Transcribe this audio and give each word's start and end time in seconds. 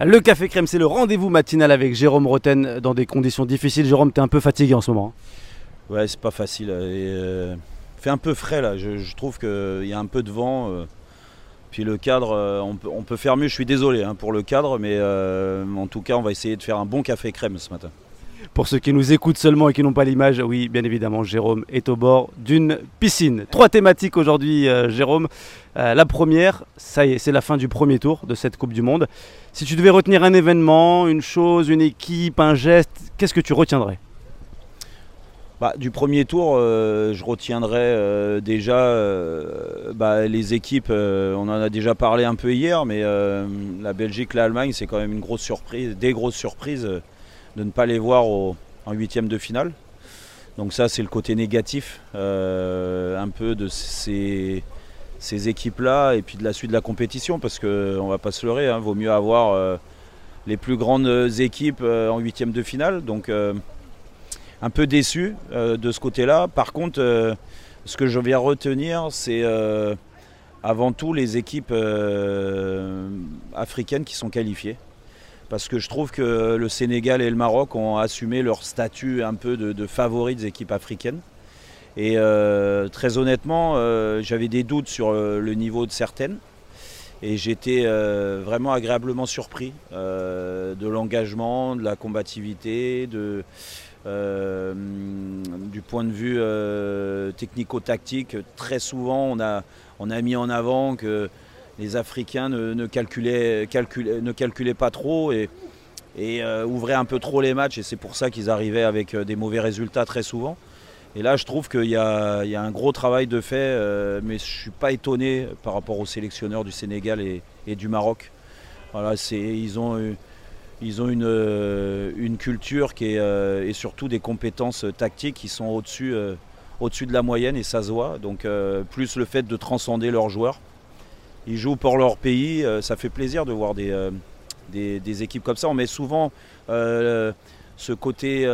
Le 0.00 0.18
Café 0.18 0.48
Crème, 0.48 0.66
c'est 0.66 0.78
le 0.78 0.86
rendez-vous 0.86 1.30
matinal 1.30 1.70
avec 1.70 1.94
Jérôme 1.94 2.26
Roten 2.26 2.80
dans 2.80 2.94
des 2.94 3.06
conditions 3.06 3.46
difficiles. 3.46 3.86
Jérôme, 3.86 4.10
t'es 4.10 4.20
un 4.20 4.26
peu 4.26 4.40
fatigué 4.40 4.74
en 4.74 4.80
ce 4.80 4.90
moment. 4.90 5.14
hein? 5.16 5.94
Ouais, 5.94 6.08
c'est 6.08 6.18
pas 6.18 6.32
facile. 6.32 6.66
Euh, 6.68 7.54
fait 7.98 8.10
un 8.10 8.16
peu 8.16 8.34
frais 8.34 8.60
là. 8.60 8.76
Je, 8.76 9.14
trouve 9.14 9.38
qu'il 9.38 9.86
y 9.86 9.92
a 9.92 9.98
un 10.00 10.06
peu 10.06 10.24
de 10.24 10.32
vent. 10.32 10.68
euh, 10.68 10.86
puis 11.70 11.84
le 11.84 11.96
cadre, 11.96 12.32
euh, 12.32 12.60
on, 12.60 13.02
peut, 13.04 13.16
faire 13.16 13.36
mieux. 13.36 13.46
Je 13.46 13.54
suis 13.54 13.66
désolé 13.66 14.02
hein, 14.02 14.16
pour 14.16 14.32
le 14.32 14.42
cadre, 14.42 14.80
mais 14.80 15.00
en 15.00 15.86
tout 15.86 16.02
cas, 16.02 16.16
on 16.16 16.22
va 16.22 16.32
essayer 16.32 16.56
de 16.56 16.62
faire 16.64 16.78
un 16.78 16.86
bon 16.86 17.02
café 17.02 17.30
crème 17.30 17.56
ce 17.58 17.70
matin. 17.70 17.90
Pour 18.52 18.68
ceux 18.68 18.78
qui 18.78 18.92
nous 18.92 19.12
écoutent 19.12 19.38
seulement 19.38 19.68
et 19.68 19.72
qui 19.72 19.82
n'ont 19.82 19.92
pas 19.92 20.04
l'image, 20.04 20.40
oui, 20.40 20.68
bien 20.68 20.84
évidemment, 20.84 21.24
Jérôme 21.24 21.64
est 21.68 21.88
au 21.88 21.96
bord 21.96 22.30
d'une 22.36 22.78
piscine. 23.00 23.46
Trois 23.50 23.68
thématiques 23.68 24.16
aujourd'hui, 24.16 24.68
euh, 24.68 24.90
Jérôme. 24.90 25.28
Euh, 25.76 25.94
la 25.94 26.04
première, 26.04 26.64
ça 26.76 27.06
y 27.06 27.12
est, 27.12 27.18
c'est 27.18 27.32
la 27.32 27.40
fin 27.40 27.56
du 27.56 27.68
premier 27.68 27.98
tour 27.98 28.20
de 28.26 28.34
cette 28.34 28.56
Coupe 28.56 28.72
du 28.72 28.82
Monde. 28.82 29.08
Si 29.52 29.64
tu 29.64 29.76
devais 29.76 29.90
retenir 29.90 30.22
un 30.22 30.34
événement, 30.34 31.08
une 31.08 31.22
chose, 31.22 31.68
une 31.68 31.80
équipe, 31.80 32.38
un 32.38 32.54
geste, 32.54 32.90
qu'est-ce 33.16 33.34
que 33.34 33.40
tu 33.40 33.54
retiendrais? 33.54 33.98
Bah, 35.60 35.72
du 35.76 35.90
premier 35.90 36.24
tour, 36.24 36.56
euh, 36.56 37.14
je 37.14 37.24
retiendrai 37.24 37.78
euh, 37.78 38.40
déjà 38.40 38.94
bah, 39.94 40.26
les 40.26 40.54
équipes. 40.54 40.90
on 40.90 41.48
en 41.48 41.60
a 41.60 41.70
déjà 41.70 41.94
parlé 41.94 42.24
un 42.24 42.34
peu 42.34 42.52
hier, 42.52 42.84
mais 42.84 43.02
la 43.02 43.92
Belgique, 43.92 44.34
l'Allemagne, 44.34 44.72
c'est 44.72 44.86
quand 44.86 44.98
même 44.98 45.12
une 45.12 45.20
grosse 45.20 45.42
surprise, 45.42 45.96
des 45.96 46.12
grosses 46.12 46.36
surprises 46.36 46.88
de 47.56 47.64
ne 47.64 47.70
pas 47.70 47.86
les 47.86 47.98
voir 47.98 48.24
en 48.24 48.92
huitième 48.92 49.28
de 49.28 49.38
finale. 49.38 49.72
Donc 50.56 50.72
ça, 50.72 50.88
c'est 50.88 51.02
le 51.02 51.08
côté 51.08 51.34
négatif 51.34 52.00
euh, 52.14 53.20
un 53.20 53.28
peu 53.28 53.54
de 53.54 53.66
ces, 53.68 54.62
équipes-là 55.30 56.12
et 56.14 56.22
puis 56.22 56.36
de 56.36 56.44
la 56.44 56.52
suite 56.52 56.70
de 56.70 56.74
la 56.74 56.80
compétition, 56.80 57.38
parce 57.40 57.58
que 57.58 57.98
on 58.00 58.08
va 58.08 58.18
pas 58.18 58.30
se 58.30 58.46
leurrer, 58.46 58.68
hein, 58.68 58.78
vaut 58.78 58.94
mieux 58.94 59.10
avoir 59.10 59.52
euh, 59.52 59.76
les 60.46 60.56
plus 60.56 60.76
grandes 60.76 61.08
équipes 61.38 61.80
euh, 61.82 62.08
en 62.08 62.18
huitième 62.18 62.52
de 62.52 62.62
finale. 62.62 63.04
Donc 63.04 63.30
un 64.62 64.70
peu 64.70 64.86
déçu 64.86 65.34
de 65.52 65.92
ce 65.92 66.00
côté-là. 66.00 66.48
Par 66.48 66.72
contre, 66.72 67.36
ce 67.84 67.96
que 67.96 68.06
je 68.06 68.20
viens 68.20 68.38
retenir, 68.38 69.08
c'est 69.10 69.42
avant 70.62 70.92
tout 70.92 71.12
les 71.12 71.36
équipes 71.36 71.74
africaines 73.54 74.04
qui 74.04 74.14
sont 74.14 74.30
qualifiées. 74.30 74.76
Parce 75.54 75.68
que 75.68 75.78
je 75.78 75.88
trouve 75.88 76.10
que 76.10 76.56
le 76.56 76.68
Sénégal 76.68 77.22
et 77.22 77.30
le 77.30 77.36
Maroc 77.36 77.76
ont 77.76 77.96
assumé 77.96 78.42
leur 78.42 78.64
statut 78.64 79.22
un 79.22 79.34
peu 79.34 79.56
de, 79.56 79.70
de 79.70 79.86
favoris 79.86 80.36
des 80.36 80.46
équipes 80.46 80.72
africaines. 80.72 81.20
Et 81.96 82.14
euh, 82.16 82.88
très 82.88 83.18
honnêtement, 83.18 83.74
euh, 83.76 84.20
j'avais 84.20 84.48
des 84.48 84.64
doutes 84.64 84.88
sur 84.88 85.10
euh, 85.10 85.38
le 85.38 85.54
niveau 85.54 85.86
de 85.86 85.92
certaines. 85.92 86.38
Et 87.22 87.36
j'étais 87.36 87.86
vraiment 87.86 88.72
agréablement 88.72 89.26
surpris 89.26 89.72
de 89.92 90.88
l'engagement, 90.88 91.76
de 91.76 91.82
la 91.82 91.94
combativité, 91.94 93.06
du 93.06 93.44
point 95.88 96.02
de 96.02 96.10
vue 96.10 96.40
technico-tactique. 97.36 98.38
Très 98.56 98.80
souvent, 98.80 99.26
on 99.30 99.38
a, 99.38 99.62
on 100.00 100.10
a 100.10 100.20
mis 100.20 100.34
en 100.34 100.50
avant 100.50 100.96
que 100.96 101.30
les 101.78 101.96
Africains 101.96 102.48
ne, 102.48 102.86
calculaient, 102.86 103.66
pas 104.74 104.90
trop 104.90 105.32
et, 105.32 105.48
euh, 106.18 106.64
ouvraient 106.64 106.94
un 106.94 107.04
peu 107.04 107.18
trop 107.18 107.40
les 107.40 107.54
matchs. 107.54 107.78
Et 107.78 107.82
c'est 107.82 107.96
pour 107.96 108.16
ça 108.16 108.30
qu'ils 108.30 108.50
arrivaient 108.50 108.84
avec 108.84 109.14
euh, 109.14 109.24
des 109.24 109.36
mauvais 109.36 109.60
résultats 109.60 110.04
très 110.04 110.22
souvent. 110.22 110.56
Et 111.16 111.22
là, 111.22 111.36
je 111.36 111.44
trouve 111.44 111.68
qu'il 111.68 111.84
y, 111.84 111.96
a 111.96 112.40
un 112.40 112.70
gros 112.72 112.90
travail 112.90 113.28
de 113.28 113.40
fait, 113.40 113.56
euh, 113.56 114.20
mais 114.22 114.38
je 114.38 114.44
ne 114.44 114.48
suis 114.62 114.70
pas 114.70 114.90
étonné 114.90 115.46
par 115.62 115.74
rapport 115.74 116.00
aux 116.00 116.06
sélectionneurs 116.06 116.64
du 116.64 116.72
Sénégal 116.72 117.20
et, 117.20 117.76
du 117.76 117.86
Maroc. 117.86 118.32
Voilà, 118.92 119.14
ils 119.30 119.78
ont, 119.78 119.96
une, 120.80 122.36
culture 122.36 122.92
et 123.00 123.72
surtout 123.72 124.08
des 124.08 124.18
compétences 124.18 124.84
tactiques 124.96 125.36
qui 125.36 125.48
sont 125.48 125.66
au-dessus, 125.66 126.12
de 126.12 127.12
la 127.12 127.22
moyenne 127.22 127.54
et 127.54 127.62
ça 127.62 127.84
se 127.84 127.92
voit. 127.92 128.18
Donc, 128.18 128.44
plus 128.90 129.14
le 129.14 129.24
fait 129.24 129.44
de 129.44 129.56
transcender 129.56 130.10
leurs 130.10 130.30
joueurs. 130.30 130.58
Ils 131.46 131.58
jouent 131.58 131.76
pour 131.76 131.98
leur 131.98 132.16
pays, 132.16 132.64
euh, 132.64 132.80
ça 132.80 132.96
fait 132.96 133.10
plaisir 133.10 133.44
de 133.44 133.52
voir 133.52 133.74
des, 133.74 133.90
euh, 133.90 134.10
des, 134.70 134.98
des 135.00 135.22
équipes 135.22 135.44
comme 135.44 135.56
ça. 135.56 135.68
On 135.68 135.74
met 135.74 135.86
souvent 135.86 136.32
euh, 136.70 137.32
ce 137.76 137.92
côté 137.92 138.46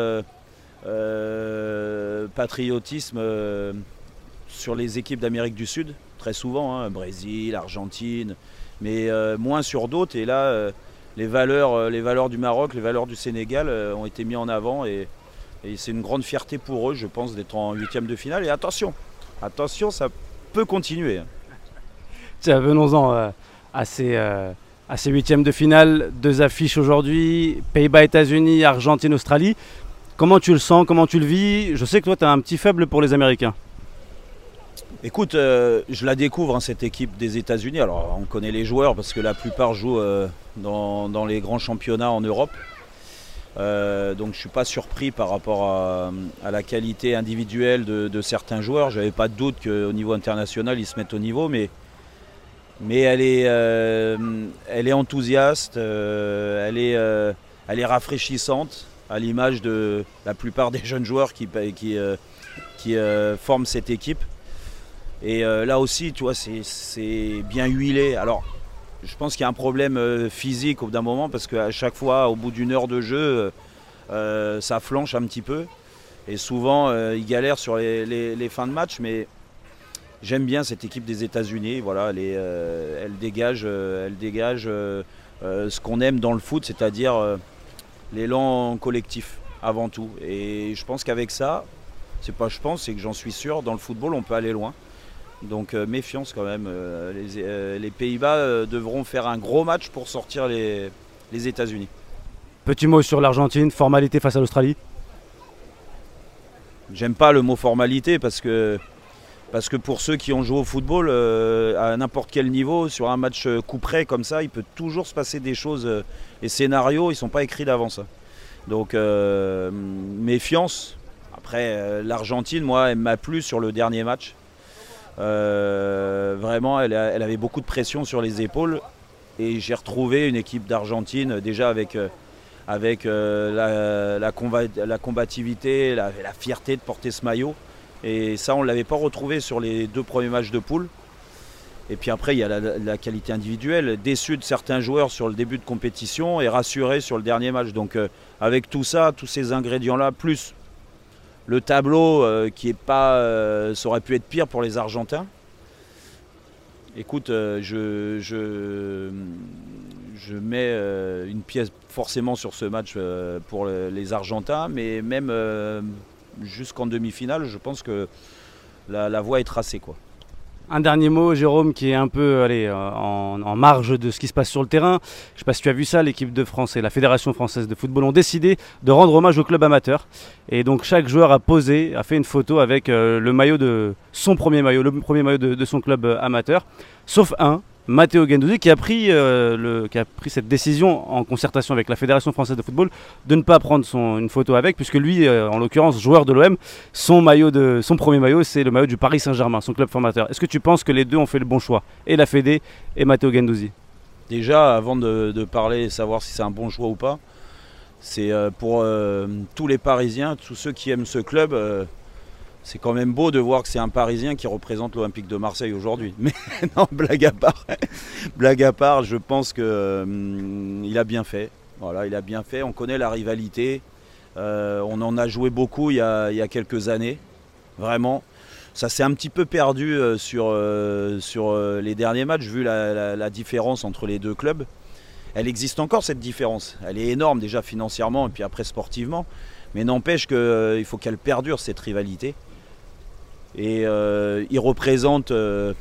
patriotisme 2.35 3.21
sur 4.49 4.75
les 4.75 4.99
équipes 4.99 5.21
d'Amérique 5.21 5.55
du 5.55 5.67
Sud, 5.67 5.95
très 6.19 6.33
souvent, 6.33 6.79
hein, 6.79 6.91
Brésil, 6.91 7.55
Argentine, 7.55 8.35
mais 8.81 9.09
moins 9.39 9.63
sur 9.63 9.89
d'autres. 9.89 10.17
Et 10.17 10.25
là, 10.25 10.71
les, 11.17 11.27
valeurs, 11.27 11.91
les 11.91 12.01
valeurs 12.01 12.29
du 12.29 12.39
Maroc, 12.39 12.75
les 12.75 12.81
valeurs 12.81 13.07
du 13.07 13.15
Sénégal 13.15 13.69
ont 13.69 14.07
été 14.07 14.25
mis 14.25 14.37
en 14.37 14.49
avant 14.49 14.85
et, 14.85 15.07
et 15.65 15.77
c'est 15.77 15.91
une 15.91 16.03
grande 16.03 16.25
fierté 16.25 16.57
pour 16.57 16.91
eux, 16.91 16.95
je 16.95 17.07
pense, 17.07 17.35
d'être 17.35 17.55
en 17.55 17.75
huitième 17.75 18.07
de 18.07 18.17
finale. 18.17 18.45
Et 18.45 18.49
attention, 18.49 18.95
attention, 19.43 19.91
ça 19.91 20.09
peut 20.55 20.65
continuer. 20.65 21.21
Tiens, 22.41 22.59
venons-en 22.59 23.13
euh, 23.13 23.29
à 23.75 23.85
ces, 23.85 24.17
euh, 24.17 24.53
à 24.89 24.97
ces 24.97 25.11
huitièmes 25.11 25.43
de 25.43 25.53
finale. 25.53 26.11
Deux 26.23 26.41
affiches 26.41 26.79
aujourd'hui, 26.79 27.63
Pays-Bas, 27.75 28.03
États-Unis, 28.05 28.65
Argentine, 28.65 29.13
Australie. 29.13 29.57
Comment 30.17 30.41
tu 30.41 30.53
le 30.53 30.59
sens? 30.59 30.87
Comment 30.87 31.07
tu 31.07 31.19
le 31.19 31.27
vis? 31.27 31.77
Je 31.77 31.85
sais 31.85 32.01
que 32.01 32.07
toi, 32.07 32.17
tu 32.17 32.25
as 32.25 32.31
un 32.31 32.41
petit 32.41 32.57
faible 32.57 32.87
pour 32.87 33.03
les 33.03 33.13
Américains. 33.13 33.53
Écoute, 35.05 35.35
euh, 35.35 35.83
je 35.91 36.07
la 36.07 36.15
découvre, 36.15 36.57
hein, 36.57 36.61
cette 36.61 36.83
équipe 36.83 37.19
des 37.19 37.37
États-Unis. 37.37 37.79
Alors, 37.79 38.19
on 38.19 38.25
connaît 38.25 38.53
les 38.53 38.65
joueurs 38.65 38.95
parce 38.95 39.13
que 39.13 39.21
la 39.21 39.35
plupart 39.35 39.75
jouent 39.75 40.01
dans, 40.57 41.27
les 41.27 41.41
grands 41.43 41.59
championnats 41.59 42.11
en 42.11 42.23
Europe. 42.23 42.53
Donc, 43.57 44.17
je 44.19 44.23
ne 44.25 44.33
suis 44.33 44.49
pas 44.49 44.65
surpris 44.65 45.11
par 45.11 45.29
rapport 45.29 45.65
à, 45.65 46.51
la 46.51 46.63
qualité 46.63 47.15
individuelle 47.15 47.85
de, 47.85 48.09
de 48.09 48.23
certains 48.23 48.63
joueurs. 48.63 48.89
Je 48.89 48.99
n'avais 48.99 49.11
pas 49.11 49.29
de 49.29 49.35
doute 49.35 49.57
qu'au 49.63 49.93
niveau 49.93 50.15
international, 50.15 50.79
ils 50.79 50.87
se 50.87 50.99
mettent 50.99 51.13
au 51.13 51.19
niveau, 51.19 51.51
mais, 51.51 51.69
mais 52.81 53.01
elle, 53.01 53.21
est, 53.21 53.45
euh, 53.47 54.17
elle 54.69 54.89
est 54.89 54.93
enthousiaste, 54.93 55.77
euh, 55.77 56.67
elle, 56.69 56.79
est, 56.79 56.97
euh, 56.97 57.33
elle 57.69 57.79
est 57.79 57.85
rafraîchissante, 57.85 58.87
à 59.09 59.19
l'image 59.19 59.61
de 59.63 60.05
la 60.25 60.35
plupart 60.35 60.71
des 60.71 60.81
jeunes 60.85 61.05
joueurs 61.05 61.33
qui, 61.33 61.49
qui, 61.77 61.97
qui 62.79 62.97
forment 63.43 63.67
cette 63.67 63.91
équipe. 63.91 64.21
Et 65.23 65.43
là 65.43 65.79
aussi, 65.81 66.13
tu 66.13 66.23
vois, 66.23 66.35
c'est- 66.35 67.43
bien 67.49 67.67
huilé. 67.67 68.15
Alors, 68.17 68.43
je 69.03 69.15
pense 69.17 69.35
qu'il 69.35 69.43
y 69.43 69.45
a 69.45 69.49
un 69.49 69.53
problème 69.53 70.29
physique 70.31 70.83
au 70.83 70.87
bout 70.87 70.93
d'un 70.93 71.03
moment 71.03 71.29
parce 71.29 71.47
qu'à 71.47 71.71
chaque 71.71 71.95
fois, 71.95 72.29
au 72.29 72.37
bout 72.37 72.51
d'une 72.53 72.71
heure 72.73 72.87
de 72.89 73.01
jeu, 73.01 73.53
ça 74.09 74.79
flanche 74.81 75.15
un 75.17 75.23
petit 75.27 75.43
peu. 75.43 75.67
Et 76.29 76.37
souvent, 76.37 76.93
ils 77.13 77.27
galèrent 77.27 77.59
sur 77.59 77.77
les, 77.77 78.07
les- 78.07 78.37
les 78.37 78.49
fins 78.49 78.69
de 78.69 78.73
match. 78.73 79.01
Mais 79.01 79.27
j'aime 80.23 80.45
bien 80.45 80.65
cette 80.65 80.85
équipe 80.85 81.05
des 81.05 81.25
États-Unis. 81.25 81.81
Voilà, 81.81 82.11
elle, 82.11 82.19
est, 82.19 82.37
euh, 82.37 83.05
elle 83.05 83.17
dégage, 83.19 83.63
euh, 83.65 84.07
elle 84.07 84.17
dégage 84.17 84.65
euh, 84.67 85.03
euh, 85.43 85.71
ce 85.71 85.81
qu'on 85.81 86.01
aime 86.01 86.21
dans 86.21 86.33
le 86.33 86.39
foot, 86.39 86.65
c'est-à-dire 86.65 87.39
l'élan 88.13 88.77
collectif 88.77 89.39
avant 89.63 89.89
tout. 89.89 90.11
Et 90.23 90.75
je 90.75 90.85
pense 90.85 91.05
qu'avec 91.05 91.31
ça, 91.31 91.65
c'est 92.21 92.35
pas 92.35 92.49
je 92.49 92.59
pense, 92.59 92.83
c'est 92.83 92.95
que 92.95 93.01
j'en 93.01 93.13
suis 93.13 93.33
sûr, 93.33 93.63
dans 93.63 93.73
le 93.73 93.79
football, 93.79 94.15
on 94.15 94.23
peut 94.23 94.35
aller 94.35 94.53
loin. 94.53 94.75
Donc 95.43 95.73
méfiance 95.73 96.33
quand 96.35 96.45
même. 96.45 96.69
Les 97.15 97.79
les 97.79 97.91
Pays-Bas 97.91 98.67
devront 98.67 99.05
faire 99.05 99.27
un 99.27 99.39
gros 99.39 99.65
match 99.65 99.89
pour 99.89 100.09
sortir 100.09 100.49
les, 100.49 100.91
les 101.33 101.49
États-Unis. 101.49 101.89
Petit 102.67 102.87
mot 102.87 103.01
sur 103.01 103.23
l'Argentine, 103.23 103.71
formalité 103.71 104.21
face 104.21 104.37
à 104.37 104.41
l'Australie? 104.41 104.77
J'aime 106.93 107.15
pas 107.15 107.33
le 107.33 107.41
mot 107.41 107.57
formalité 107.57 108.19
parce 108.19 108.41
que, 108.41 108.79
parce 109.53 109.69
que 109.69 109.77
pour 109.77 110.01
ceux 110.01 110.17
qui 110.17 110.33
ont 110.33 110.43
joué 110.43 110.59
au 110.59 110.65
football, 110.65 111.09
euh, 111.09 111.93
à 111.93 111.97
n'importe 111.97 112.31
quel 112.31 112.51
niveau, 112.51 112.89
sur 112.89 113.11
un 113.11 113.17
match 113.17 113.47
euh, 113.47 113.61
coup 113.61 113.79
près 113.79 114.05
comme 114.05 114.25
ça, 114.25 114.43
il 114.43 114.49
peut 114.51 114.65
toujours 114.75 115.07
se 115.07 115.15
passer 115.15 115.41
des 115.41 115.55
choses. 115.55 115.87
euh, 115.87 116.03
les 116.43 116.49
scénarios, 116.49 117.11
ils 117.11 117.17
sont 117.17 117.29
pas 117.29 117.43
écrits 117.43 117.65
d'avance. 117.65 117.99
hein. 117.99 118.07
Donc 118.69 118.95
euh, 118.95 119.71
méfiance. 119.73 120.97
Après, 121.37 121.75
euh, 121.77 122.03
l'Argentine, 122.05 122.63
moi, 122.63 122.91
elle 122.91 122.99
m'a 122.99 123.17
plu 123.17 123.43
sur 123.43 123.59
le 123.61 123.73
dernier 123.73 124.05
match. 124.05 124.35
Euh, 125.19 126.37
vraiment, 126.39 126.81
elle, 126.81 126.93
avait 126.95 127.37
beaucoup 127.37 127.61
de 127.61 127.67
pression 127.67 128.05
sur 128.05 128.23
les 128.23 128.43
épaules. 128.43 128.81
Et 129.39 129.59
j'ai 129.59 129.75
retrouvé 129.75 130.29
une 130.29 130.37
équipe 130.37 130.67
d'Argentine 130.67 131.33
euh, 131.33 131.41
déjà 131.41 131.71
avec, 131.71 131.97
euh, 131.97 132.09
avec 132.69 133.07
euh, 133.07 133.53
la, 133.53 134.19
la 134.19 134.31
comba- 134.33 134.69
la 134.77 134.99
combativité, 134.99 135.95
la 135.95 136.33
fierté 136.39 136.77
de 136.77 136.83
porter 136.83 137.11
ce 137.11 137.25
maillot. 137.25 137.55
Et 138.03 138.37
ça, 138.37 138.55
on 138.55 138.63
ne 138.63 138.67
l'avait 138.67 138.85
pas 138.85 138.97
retrouvé 138.97 139.41
sur 139.41 139.61
les 139.61 139.87
deux 139.87 140.03
premiers 140.03 140.29
matchs 140.29 140.51
de 140.51 140.59
poule. 140.59 140.89
Et 141.91 141.97
puis 141.97 142.13
après, 142.13 142.37
il 142.37 142.39
y 142.39 142.45
a 142.45 142.49
la, 142.49 142.99
qualité 142.99 143.33
individuelle. 143.33 143.99
Déçu 144.03 144.37
de 144.37 144.45
certains 144.45 144.81
joueurs 144.81 145.11
sur 145.11 145.29
le 145.29 145.35
début 145.35 145.59
de 145.59 145.65
compétition 145.65 146.41
et 146.41 146.49
rassuré 146.49 147.01
sur 147.01 147.17
le 147.17 147.25
dernier 147.25 147.51
match. 147.51 147.73
Donc 147.73 147.97
euh, 147.97 148.09
avec 148.41 148.71
tout 148.71 148.85
ça, 148.85 149.13
tous 149.15 149.27
ces 149.27 149.53
ingrédients-là, 149.53 150.13
plus 150.13 150.55
le 151.47 151.61
tableau 151.61 152.23
euh, 152.23 152.49
qui 152.49 152.69
est 152.69 152.79
pas, 152.79 153.15
euh, 153.17 153.75
ça 153.75 153.89
aurait 153.89 154.01
pu 154.01 154.15
être 154.15 154.25
pire 154.25 154.47
pour 154.47 154.63
les 154.63 154.79
Argentins. 154.79 155.27
Écoute, 156.97 157.27
je, 157.29 158.19
je, 158.21 159.11
je 160.17 160.37
mets 160.37 160.73
une 161.29 161.41
pièce 161.41 161.71
forcément 161.89 162.35
sur 162.35 162.53
ce 162.53 162.65
match 162.65 162.97
pour 163.49 163.67
les 163.67 164.13
Argentins, 164.13 164.67
mais 164.69 165.01
même 165.01 165.31
jusqu'en 166.43 166.87
demi-finale, 166.87 167.45
je 167.45 167.59
pense 167.59 167.83
que 167.83 168.09
la, 168.89 169.21
voie 169.21 169.41
est 169.41 169.45
tracée. 169.45 169.79
Quoi. 169.79 169.95
Un 170.73 170.81
dernier 170.81 171.09
mot, 171.09 171.35
Jérôme, 171.35 171.73
qui 171.73 171.91
est 171.91 171.95
un 171.95 172.09
peu 172.09 172.43
allez, 172.43 172.67
euh, 172.67 172.75
en, 172.75 173.57
marge 173.57 173.99
de 173.99 174.11
ce 174.11 174.21
qui 174.21 174.29
se 174.29 174.33
passe 174.33 174.49
sur 174.49 174.63
le 174.63 174.69
terrain. 174.69 175.01
Je 175.35 175.37
ne 175.37 175.39
sais 175.41 175.45
pas 175.45 175.53
si 175.53 175.63
tu 175.63 175.69
as 175.69 175.73
vu 175.73 175.85
ça, 175.85 176.03
l'équipe 176.03 176.33
de 176.33 176.45
France 176.45 176.77
et 176.77 176.81
la 176.81 176.91
Fédération 176.91 177.33
française 177.33 177.67
de 177.67 177.75
football 177.75 178.05
ont 178.05 178.13
décidé 178.13 178.57
de 178.83 178.93
rendre 178.93 179.13
hommage 179.15 179.39
au 179.39 179.45
club 179.45 179.63
amateur. 179.65 180.07
Et 180.49 180.63
donc 180.63 180.85
chaque 180.85 181.09
joueur 181.09 181.33
a 181.33 181.39
posé, 181.39 181.95
a 181.97 182.03
fait 182.03 182.17
une 182.17 182.25
photo 182.25 182.61
avec 182.61 182.89
euh, 182.89 183.19
le 183.19 183.33
maillot 183.33 183.59
de 183.59 183.95
son 184.13 184.37
premier 184.37 184.63
maillot, 184.63 184.83
le 184.83 184.93
premier 184.93 185.23
maillot 185.23 185.39
de 185.39 185.65
son 185.65 185.81
club 185.81 186.05
euh, 186.05 186.19
amateur. 186.21 186.65
Sauf 187.05 187.35
un, 187.41 187.63
Matteo 187.91 188.25
Gendouzi 188.25 188.61
qui 188.61 188.71
a, 188.71 188.77
pris, 188.77 189.11
euh, 189.11 189.89
qui 189.89 189.99
a 189.99 190.05
pris 190.05 190.31
cette 190.31 190.47
décision 190.47 191.13
en 191.13 191.25
concertation 191.25 191.75
avec 191.75 191.89
la 191.89 191.97
Fédération 191.97 192.31
française 192.31 192.57
de 192.57 192.63
football 192.63 192.89
de 193.27 193.35
ne 193.35 193.43
pas 193.43 193.59
prendre 193.59 193.85
son, 193.85 194.19
une 194.19 194.29
photo 194.29 194.55
avec, 194.55 194.77
puisque 194.77 194.95
lui, 194.95 195.27
euh, 195.27 195.51
en 195.51 195.59
l'occurrence, 195.59 196.01
joueur 196.01 196.25
de 196.25 196.33
l'OM, 196.33 196.57
son, 196.93 197.25
premier 197.97 198.21
maillot, 198.21 198.45
c'est 198.45 198.63
le 198.63 198.71
maillot 198.71 198.87
du 198.87 198.97
Paris 198.97 199.19
Saint-Germain, 199.19 199.61
son 199.61 199.75
club 199.75 199.89
formateur. 199.89 200.31
Est-ce 200.31 200.39
que 200.39 200.47
tu 200.47 200.61
penses 200.61 200.85
que 200.85 200.93
les 200.93 201.05
deux 201.05 201.17
ont 201.17 201.27
fait 201.27 201.41
le 201.41 201.45
bon 201.45 201.59
choix 201.59 201.83
Et 202.07 202.15
la 202.15 202.27
Fédé 202.27 202.63
et 202.97 203.05
Matteo 203.05 203.33
Gendouzi? 203.33 203.73
Déjà, 204.29 204.77
avant 204.77 204.95
de, 204.95 205.33
de 205.33 205.45
parler 205.45 205.83
et 205.83 205.91
savoir 205.91 206.23
si 206.23 206.33
c'est 206.33 206.45
un 206.45 206.53
bon 206.53 206.71
choix 206.71 206.87
ou 206.87 206.95
pas, 206.95 207.19
c'est 207.99 208.31
euh, 208.31 208.51
pour 208.57 208.85
tous 209.57 209.67
les 209.67 209.79
Parisiens, 209.79 210.37
tous 210.37 210.55
ceux 210.55 210.71
qui 210.71 210.91
aiment 210.93 211.07
ce 211.07 211.19
club 211.19 211.53
c'est 212.63 212.79
quand 212.79 212.93
même 212.93 213.13
beau 213.13 213.31
de 213.31 213.39
voir 213.39 213.63
que 213.63 213.69
c'est 213.69 213.79
un 213.79 213.89
Parisien 213.89 214.37
qui 214.37 214.47
représente 214.47 214.95
l'Olympique 214.95 215.27
de 215.27 215.37
Marseille 215.37 215.73
aujourd'hui. 215.73 216.15
Mais 216.19 216.33
non, 216.77 216.87
blague 216.93 217.25
à 217.25 217.33
part, 217.33 217.67
blague 218.37 218.63
à 218.63 218.73
part, 218.73 219.03
je 219.03 219.17
pense 219.17 219.53
qu'il 219.53 219.65
euh, 219.65 220.95
a 220.95 221.05
bien 221.05 221.25
fait. 221.25 221.51
Voilà, 221.81 222.07
il 222.07 222.15
a 222.15 222.21
bien 222.21 222.43
fait. 222.43 222.63
On 222.63 222.73
connaît 222.73 222.99
la 222.99 223.09
rivalité. 223.09 223.81
Euh, 224.37 224.81
on 224.87 225.01
en 225.01 225.17
a 225.17 225.27
joué 225.27 225.51
beaucoup 225.51 225.91
il 225.91 225.97
y 225.97 226.01
a, 226.01 226.49
quelques 226.49 226.89
années, 226.89 227.19
vraiment. 227.79 228.23
Ça 228.75 228.89
s'est 228.89 229.03
un 229.03 229.13
petit 229.15 229.31
peu 229.31 229.47
perdu 229.47 229.95
euh, 229.95 230.17
sur, 230.17 230.55
sur 231.21 231.57
les 231.81 231.95
derniers 231.95 232.27
matchs, 232.27 232.45
vu 232.45 232.63
la, 232.63 233.31
différence 233.31 233.85
entre 233.85 234.07
les 234.07 234.19
deux 234.19 234.35
clubs. 234.35 234.65
Elle 235.35 235.49
existe 235.49 235.81
encore 235.81 236.05
cette 236.05 236.19
différence. 236.19 236.77
Elle 236.87 236.99
est 236.99 237.09
énorme 237.09 237.41
déjà 237.41 237.63
financièrement 237.63 238.27
et 238.27 238.31
puis 238.31 238.43
après 238.43 238.65
sportivement. 238.65 239.25
Mais 239.75 239.85
n'empêche 239.85 240.27
qu'il 240.27 240.85
faut 240.85 240.99
qu'elle 240.99 241.17
perdure 241.17 241.61
cette 241.61 241.79
rivalité. 241.79 242.35
Et 243.57 243.85
euh, 243.85 244.45
il 244.51 244.61
représente 244.61 245.31
euh, 245.31 245.75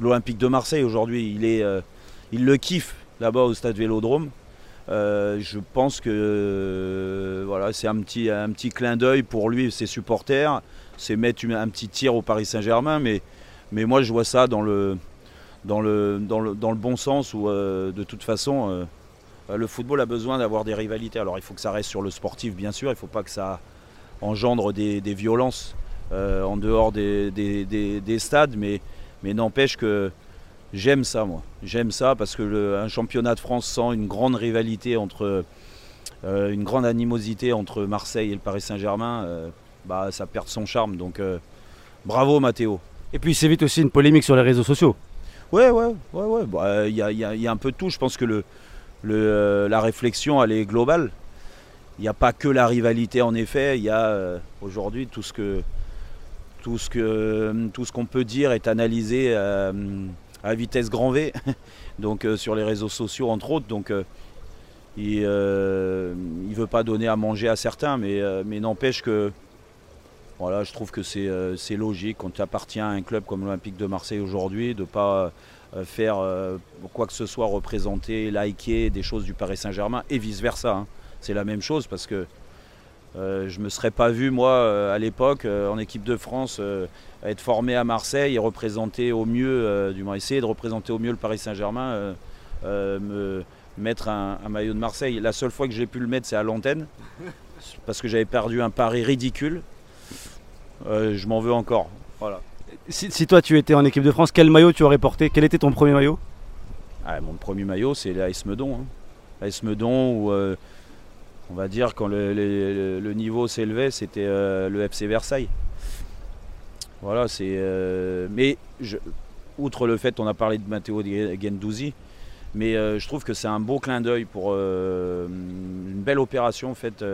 l'Olympique 0.00 0.38
de 0.38 0.46
Marseille 0.46 0.84
aujourd'hui. 0.84 1.34
Il, 1.34 1.44
euh, 1.44 1.80
il 2.32 2.44
le 2.44 2.56
kiffe 2.56 2.94
là-bas 3.20 3.42
au 3.42 3.54
stade 3.54 3.76
Vélodrome. 3.76 4.30
je 4.88 5.58
pense 5.72 6.00
que 6.00 7.44
voilà, 7.46 7.72
c'est 7.72 7.88
un 7.88 8.00
petit, 8.00 8.30
un 8.30 8.50
petit 8.50 8.70
clin 8.70 8.96
d'œil 8.96 9.22
pour 9.22 9.50
lui 9.50 9.66
et 9.66 9.70
ses 9.70 9.86
supporters. 9.86 10.62
C'est 10.96 11.16
mettre 11.16 11.44
un 11.50 11.68
petit 11.68 11.88
tir 11.88 12.14
au 12.14 12.22
Paris 12.22 12.46
Saint-Germain. 12.46 13.00
Mais, 13.00 13.22
mais 13.72 13.84
moi, 13.84 14.02
je 14.02 14.12
vois 14.12 14.24
ça 14.24 14.46
dans 14.46 14.62
le, 14.62 14.96
dans 15.64 15.80
le, 15.80 16.18
dans 16.20 16.40
le, 16.40 16.54
dans 16.54 16.70
le 16.70 16.76
bon 16.76 16.96
sens 16.96 17.34
où, 17.34 17.48
de 17.48 18.04
toute 18.04 18.22
façon, 18.22 18.86
le 19.52 19.66
football 19.66 20.00
a 20.00 20.06
besoin 20.06 20.38
d'avoir 20.38 20.64
des 20.64 20.74
rivalités. 20.74 21.18
Alors, 21.18 21.38
il 21.38 21.42
faut 21.42 21.54
que 21.54 21.60
ça 21.60 21.72
reste 21.72 21.90
sur 21.90 22.02
le 22.02 22.10
sportif, 22.10 22.54
bien 22.54 22.72
sûr. 22.72 22.88
Il 22.88 22.94
ne 22.94 22.98
faut 22.98 23.06
pas 23.08 23.22
que 23.22 23.30
ça 23.30 23.60
engendre 24.20 24.72
des 24.72 25.14
violences. 25.14 25.74
Euh, 26.12 26.44
en 26.44 26.56
dehors 26.56 26.92
des, 26.92 28.18
stades, 28.18 28.54
mais, 28.56 28.80
mais 29.24 29.34
n'empêche 29.34 29.76
que 29.76 30.12
j'aime 30.72 31.02
ça, 31.02 31.24
moi. 31.24 31.42
J'aime 31.64 31.90
ça 31.90 32.14
parce 32.14 32.36
que 32.36 32.76
un 32.76 32.86
championnat 32.86 33.34
de 33.34 33.40
France 33.40 33.66
sans 33.66 33.92
une 33.92 34.06
grande 34.06 34.36
rivalité 34.36 34.96
entre. 34.96 35.44
Euh, 36.24 36.50
une 36.50 36.64
grande 36.64 36.86
animosité 36.86 37.52
entre 37.52 37.84
Marseille 37.84 38.30
et 38.30 38.34
le 38.34 38.40
Paris 38.40 38.60
Saint-Germain, 38.60 39.24
euh, 39.24 39.48
bah, 39.84 40.08
ça 40.10 40.26
perd 40.26 40.48
son 40.48 40.64
charme. 40.64 40.96
Donc 40.96 41.20
bravo 42.04 42.40
Mathéo. 42.40 42.80
Et 43.12 43.18
puis 43.18 43.34
c'est 43.34 43.48
vite 43.48 43.62
aussi 43.62 43.82
une 43.82 43.90
polémique 43.90 44.24
sur 44.24 44.34
les 44.34 44.42
réseaux 44.42 44.62
sociaux. 44.62 44.96
Ouais, 45.52 45.70
ouais, 45.70 45.94
ouais, 46.12 46.24
ouais. 46.24 46.46
Bah, 46.46 46.88
il 46.88 46.94
y, 46.94 47.02
a, 47.02 47.50
un 47.50 47.56
peu 47.56 47.70
de 47.70 47.76
tout. 47.76 47.90
Je 47.90 47.98
pense 47.98 48.16
que 48.16 48.24
le, 48.24 48.44
le, 49.02 49.66
la 49.68 49.80
réflexion, 49.80 50.42
elle 50.42 50.52
est 50.52 50.64
globale. 50.64 51.10
Il 51.98 52.02
n'y 52.02 52.08
a 52.08 52.14
pas 52.14 52.32
que 52.32 52.48
la 52.48 52.66
rivalité, 52.66 53.22
en 53.22 53.34
effet. 53.34 53.76
Il 53.78 53.84
y 53.84 53.90
a 53.90 54.38
aujourd'hui 54.62 55.06
tout 55.06 55.22
ce 55.22 55.32
que 55.32 55.62
tout 56.66 56.78
ce 56.78 56.90
que 56.90 57.68
tout 57.72 57.84
ce 57.84 57.92
qu'on 57.92 58.06
peut 58.06 58.24
dire 58.24 58.50
est 58.50 58.66
analysé 58.66 59.26
euh, 59.28 59.72
à 60.42 60.56
vitesse 60.56 60.90
grand 60.90 61.12
V, 61.12 61.32
donc 62.00 62.24
euh, 62.24 62.36
sur 62.36 62.56
les 62.56 62.64
réseaux 62.64 62.88
sociaux 62.88 63.30
entre 63.30 63.52
autres. 63.52 63.68
Donc 63.68 63.92
euh, 63.92 64.02
il 64.96 65.20
ne 65.20 66.54
veut 66.56 66.66
pas 66.66 66.82
donner 66.82 67.06
à 67.06 67.14
manger 67.14 67.46
à 67.48 67.54
certains, 67.54 67.98
mais, 67.98 68.20
mais 68.44 68.58
n'empêche 68.58 69.00
que 69.00 69.30
voilà, 70.40 70.64
je 70.64 70.72
trouve 70.72 70.90
que 70.90 71.04
c'est 71.04 71.76
logique 71.76 72.16
quand 72.18 72.32
tu 72.34 72.42
appartiens 72.42 72.88
à 72.88 72.90
un 72.90 73.02
club 73.02 73.22
comme 73.24 73.44
l'Olympique 73.44 73.76
de 73.76 73.86
Marseille 73.86 74.18
aujourd'hui 74.18 74.74
de 74.74 74.80
ne 74.80 74.86
pas 74.86 75.30
faire 75.84 76.16
quoi 76.92 77.06
que 77.06 77.12
ce 77.12 77.26
soit 77.26 77.46
représenter, 77.46 78.32
liker 78.32 78.90
des 78.90 79.04
choses 79.04 79.22
du 79.24 79.34
Paris 79.34 79.56
Saint-Germain 79.56 80.02
et 80.10 80.18
vice-versa. 80.18 80.72
Hein. 80.72 80.86
C'est 81.20 81.34
la 81.34 81.44
même 81.44 81.62
chose 81.62 81.86
parce 81.86 82.08
que 82.08 82.26
euh, 83.16 83.48
je 83.48 83.58
ne 83.58 83.64
me 83.64 83.68
serais 83.68 83.90
pas 83.90 84.10
vu, 84.10 84.30
moi, 84.30 84.50
euh, 84.50 84.94
à 84.94 84.98
l'époque, 84.98 85.44
euh, 85.44 85.70
en 85.70 85.78
équipe 85.78 86.04
de 86.04 86.16
France, 86.16 86.60
être 87.24 87.40
formé 87.40 87.74
à 87.74 87.84
Marseille 87.84 88.34
et 88.34 88.38
représenter 88.38 89.12
au 89.12 89.24
mieux, 89.24 89.92
du 89.94 90.04
moins 90.04 90.14
essayer 90.14 90.40
de 90.40 90.46
représenter 90.46 90.92
au 90.92 90.98
mieux 90.98 91.10
le 91.10 91.16
Paris 91.16 91.38
Saint-Germain, 91.38 92.14
me 92.64 93.42
mettre 93.78 94.08
un, 94.08 94.38
maillot 94.48 94.74
de 94.74 94.78
Marseille. 94.78 95.18
La 95.20 95.32
seule 95.32 95.50
fois 95.50 95.66
que 95.66 95.72
j'ai 95.72 95.86
pu 95.86 95.98
le 95.98 96.06
mettre, 96.06 96.26
c'est 96.26 96.36
à 96.36 96.42
l'antenne, 96.42 96.86
parce 97.86 98.00
que 98.00 98.08
j'avais 98.08 98.26
perdu 98.26 98.62
un 98.62 98.70
pari 98.70 99.02
ridicule. 99.02 99.62
je 100.86 101.26
m'en 101.26 101.40
veux 101.40 101.52
encore. 101.52 101.88
Voilà. 102.20 102.40
Si, 102.88 103.26
toi 103.26 103.42
tu 103.42 103.58
étais 103.58 103.74
en 103.74 103.84
équipe 103.84 104.02
de 104.02 104.12
France, 104.12 104.30
quel 104.30 104.50
maillot 104.50 104.72
tu 104.72 104.82
aurais 104.82 104.98
porté? 104.98 105.30
Quel 105.30 105.44
était 105.44 105.58
ton 105.58 105.72
premier 105.72 105.92
maillot? 105.92 106.18
Ah, 107.04 107.20
Mon 107.20 107.34
premier 107.34 107.64
maillot, 107.64 107.94
c'est 107.94 108.12
l'AS 108.12 108.44
Meudon. 108.44 108.74
Hein. 108.80 108.84
L'AS 109.40 109.62
Meudon, 109.62 110.12
où 110.12 110.56
on 111.50 111.54
va 111.54 111.68
dire, 111.68 111.94
quand 111.94 112.08
le, 112.08 113.12
niveau 113.14 113.46
s'élevait, 113.46 113.90
c'était 113.90 114.24
euh, 114.26 114.68
le 114.68 114.82
FC 114.82 115.06
Versailles. 115.06 115.48
Voilà, 117.02 117.28
c'est. 117.28 117.56
Euh, 117.56 118.26
mais 118.30 118.56
outre 119.58 119.86
le 119.86 119.96
fait, 119.96 120.18
on 120.18 120.26
a 120.26 120.34
parlé 120.34 120.58
de 120.58 120.68
Matteo 120.68 121.02
Gendouzi, 121.02 121.94
mais 122.54 122.76
euh, 122.76 122.98
je 122.98 123.06
trouve 123.06 123.22
que 123.22 123.32
c'est 123.32 123.48
un 123.48 123.60
beau 123.60 123.78
clin 123.78 124.00
d'œil 124.00 124.24
pour 124.24 124.54
une 124.54 126.02
belle 126.04 126.18
opération 126.18 126.74
faite 126.74 127.04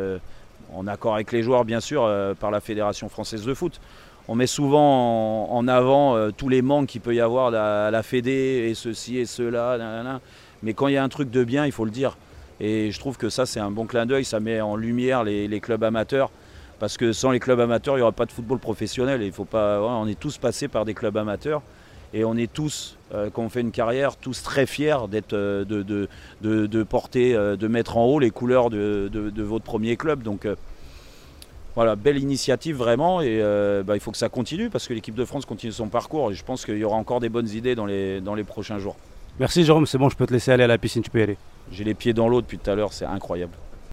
en 0.75 0.87
accord 0.87 1.14
avec 1.14 1.30
les 1.33 1.42
joueurs, 1.42 1.64
bien 1.64 1.80
sûr, 1.80 2.09
par 2.40 2.50
la 2.50 2.61
Fédération 2.61 3.09
française 3.09 3.45
de 3.45 3.54
foot. 3.54 3.80
On 4.28 4.37
met 4.37 4.47
souvent 4.47 5.52
en, 5.52 5.68
avant 5.68 6.30
tous 6.30 6.49
les 6.49 6.62
manques 6.62 6.87
qu'il 6.87 7.00
peut 7.00 7.14
y 7.14 7.21
avoir 7.21 7.52
à 7.52 7.90
la, 7.90 8.02
Fédé 8.02 8.68
et 8.71 8.75
ceci 8.75 9.18
et 9.18 9.26
cela, 9.26 10.21
mais 10.62 10.75
quand 10.75 10.87
il 10.87 10.95
y 10.95 10.97
a 10.97 11.04
un 11.04 11.09
truc 11.09 11.30
de 11.30 11.45
bien, 11.45 11.66
il 11.66 11.73
faut 11.73 11.85
le 11.85 11.90
dire. 11.90 12.16
Et 12.61 12.90
je 12.90 12.99
trouve 12.99 13.16
que 13.16 13.28
ça, 13.28 13.47
c'est 13.47 13.61
un 13.61 13.71
bon 13.71 13.87
clin 13.87 14.06
d'œil. 14.06 14.25
Ça 14.25 14.40
met 14.40 14.61
en 14.61 14.76
lumière 14.76 15.25
les, 15.25 15.61
clubs 15.61 15.82
amateurs. 15.82 16.30
Parce 16.78 16.97
que 16.97 17.12
sans 17.12 17.30
les 17.30 17.40
clubs 17.40 17.61
amateurs, 17.61 17.94
il 17.94 17.99
n'y 17.99 18.02
aura 18.02 18.12
pas 18.12 18.26
de 18.26 18.32
football 18.32 18.59
professionnel. 18.59 19.32
on 19.52 20.06
est 20.09 20.18
tous 20.18 20.38
passés 20.38 20.68
par 20.68 20.85
des 20.85 20.94
clubs 20.94 21.16
amateurs. 21.16 21.62
Et 22.14 22.25
on 22.25 22.37
est 22.37 22.52
tous, 22.52 22.97
euh, 23.14 23.30
quand 23.32 23.42
on 23.42 23.49
fait 23.49 23.62
une 23.62 23.71
carrière, 23.71 24.16
tous 24.16 24.42
très 24.42 24.66
fiers 24.66 24.97
euh, 25.32 25.64
de, 25.64 26.82
porter, 26.85 27.35
euh, 27.35 27.56
de 27.56 27.68
mettre 27.68 27.97
en 27.97 28.04
haut 28.04 28.18
les 28.18 28.30
couleurs 28.30 28.68
de, 28.68 29.09
votre 29.38 29.64
premier 29.64 29.97
club. 29.97 30.23
Donc 30.23 30.47
voilà, 31.75 31.97
belle 31.97 32.18
initiative 32.18 32.76
vraiment. 32.76 33.23
Et 33.23 33.40
bah, 33.85 33.97
il 33.97 34.00
faut 34.00 34.11
que 34.11 34.18
ça 34.18 34.28
continue 34.28 34.68
parce 34.68 34.87
que 34.87 34.94
l'équipe 34.94 35.14
de 35.14 35.25
France 35.25 35.47
continue 35.47 35.73
son 35.73 35.88
parcours. 35.88 36.32
Et 36.32 36.35
je 36.35 36.44
pense 36.44 36.64
qu'il 36.66 36.76
y 36.76 36.85
aura 36.85 36.97
encore 36.97 37.21
des 37.21 37.30
bonnes 37.30 37.49
idées 37.49 37.75
dans 37.75 37.87
les 37.87 38.44
prochains 38.44 38.78
jours. 38.78 38.97
Merci 39.40 39.64
Jérôme, 39.64 39.86
c'est 39.86 39.98
bon, 39.98 40.08
je 40.08 40.16
peux 40.16 40.26
te 40.26 40.32
laisser 40.32 40.52
aller 40.52 40.64
à 40.64 40.66
la 40.66 40.78
piscine, 40.78 41.02
tu 41.02 41.10
peux 41.10 41.22
aller. 41.22 41.38
J'ai 41.70 41.84
les 41.84 41.94
pieds 41.94 42.12
dans 42.12 42.28
l'eau 42.28 42.42
depuis 42.42 42.58
tout 42.58 42.70
à 42.70 42.74
l'heure, 42.74 42.92
c'est 42.92 43.06
incroyable. 43.06 43.54